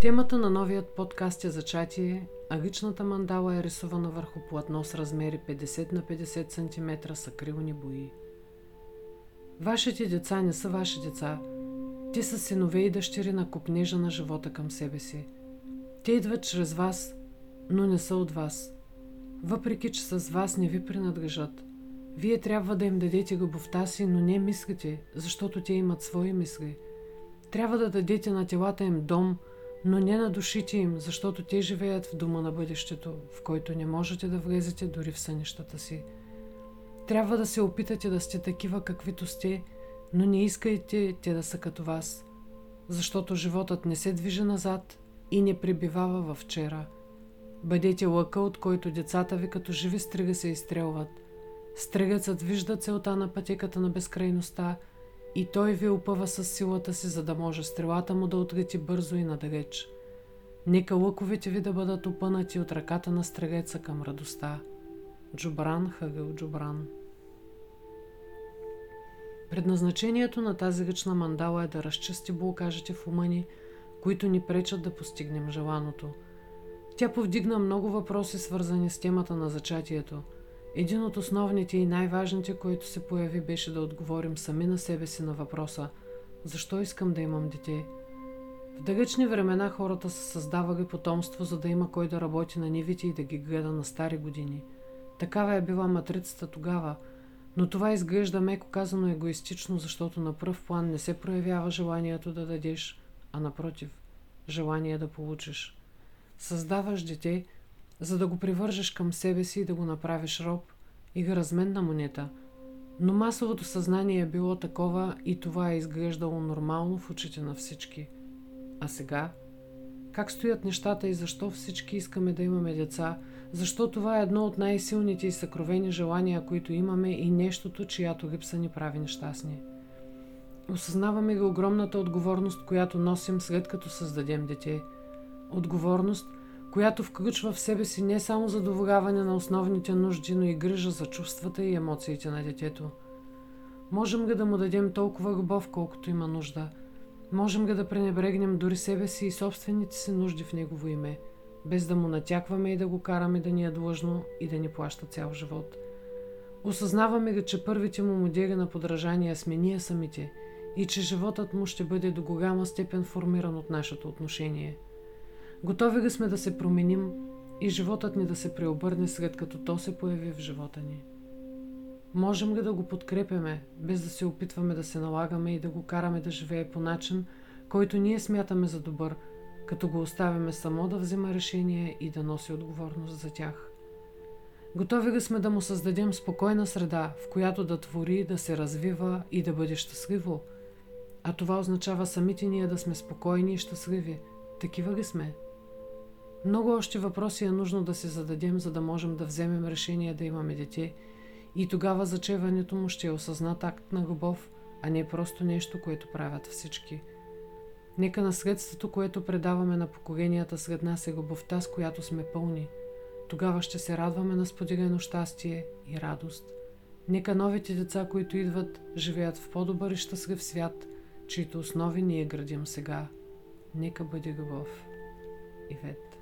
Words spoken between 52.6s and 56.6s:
целта на пътеката на безкрайността– и той ви опъва с